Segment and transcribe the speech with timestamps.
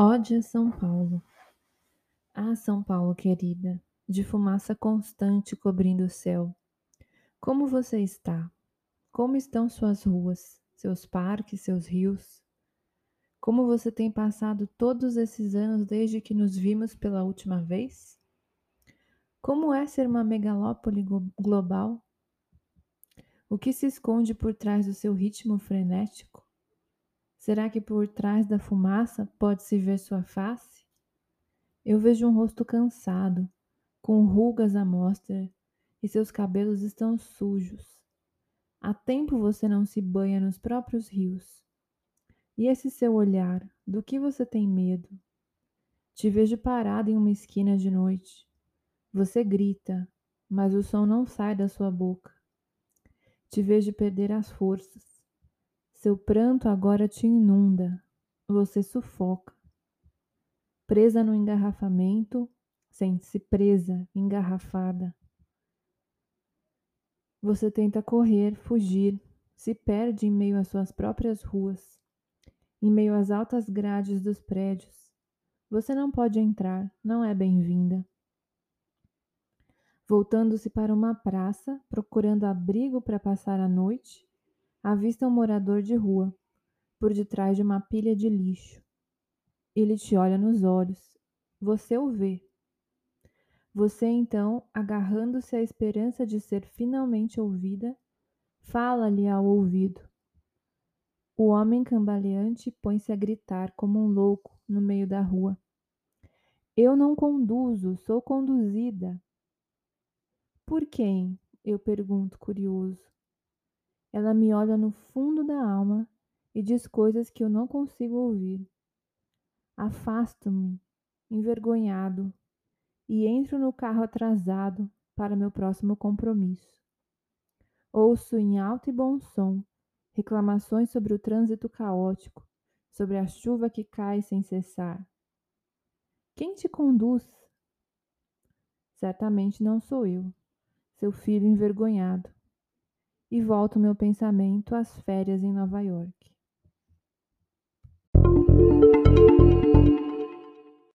[0.00, 1.20] Ódia São Paulo.
[2.32, 6.56] Ah, São Paulo querida, de fumaça constante cobrindo o céu.
[7.40, 8.48] Como você está?
[9.10, 12.44] Como estão suas ruas, seus parques, seus rios?
[13.40, 18.16] Como você tem passado todos esses anos desde que nos vimos pela última vez?
[19.42, 21.04] Como é ser uma megalópole
[21.36, 22.00] global?
[23.50, 26.47] O que se esconde por trás do seu ritmo frenético?
[27.48, 30.84] Será que por trás da fumaça pode-se ver sua face?
[31.82, 33.50] Eu vejo um rosto cansado,
[34.02, 35.50] com rugas à mostra,
[36.02, 37.98] e seus cabelos estão sujos.
[38.78, 41.64] Há tempo você não se banha nos próprios rios.
[42.54, 45.08] E esse seu olhar, do que você tem medo?
[46.14, 48.46] Te vejo parado em uma esquina de noite.
[49.10, 50.06] Você grita,
[50.50, 52.30] mas o som não sai da sua boca.
[53.48, 55.07] Te vejo perder as forças.
[56.08, 58.02] Seu pranto agora te inunda.
[58.48, 59.54] Você sufoca.
[60.86, 62.50] Presa no engarrafamento,
[62.88, 65.14] sente-se presa, engarrafada.
[67.42, 69.20] Você tenta correr, fugir,
[69.54, 72.00] se perde em meio às suas próprias ruas,
[72.80, 75.12] em meio às altas grades dos prédios.
[75.68, 78.02] Você não pode entrar, não é bem-vinda.
[80.08, 84.26] Voltando-se para uma praça, procurando abrigo para passar a noite,
[84.82, 86.34] avista um morador de rua,
[86.98, 88.82] por detrás de uma pilha de lixo.
[89.74, 91.16] Ele te olha nos olhos.
[91.60, 92.42] Você o vê.
[93.74, 97.96] Você então, agarrando-se à esperança de ser finalmente ouvida,
[98.60, 100.00] fala-lhe ao ouvido.
[101.36, 105.56] O homem cambaleante põe-se a gritar como um louco no meio da rua.
[106.76, 109.20] Eu não conduzo, sou conduzida.
[110.66, 111.38] Por quem?
[111.64, 113.08] Eu pergunto, curioso.
[114.12, 116.08] Ela me olha no fundo da alma
[116.54, 118.66] e diz coisas que eu não consigo ouvir.
[119.76, 120.80] Afasto-me,
[121.30, 122.32] envergonhado,
[123.08, 126.82] e entro no carro atrasado para meu próximo compromisso.
[127.92, 129.62] Ouço em alto e bom som
[130.12, 132.46] reclamações sobre o trânsito caótico,
[132.90, 135.08] sobre a chuva que cai sem cessar.
[136.34, 137.24] Quem te conduz?
[138.96, 140.34] Certamente não sou eu
[140.98, 142.28] seu filho envergonhado,
[143.30, 146.12] e volto meu pensamento às férias em Nova York.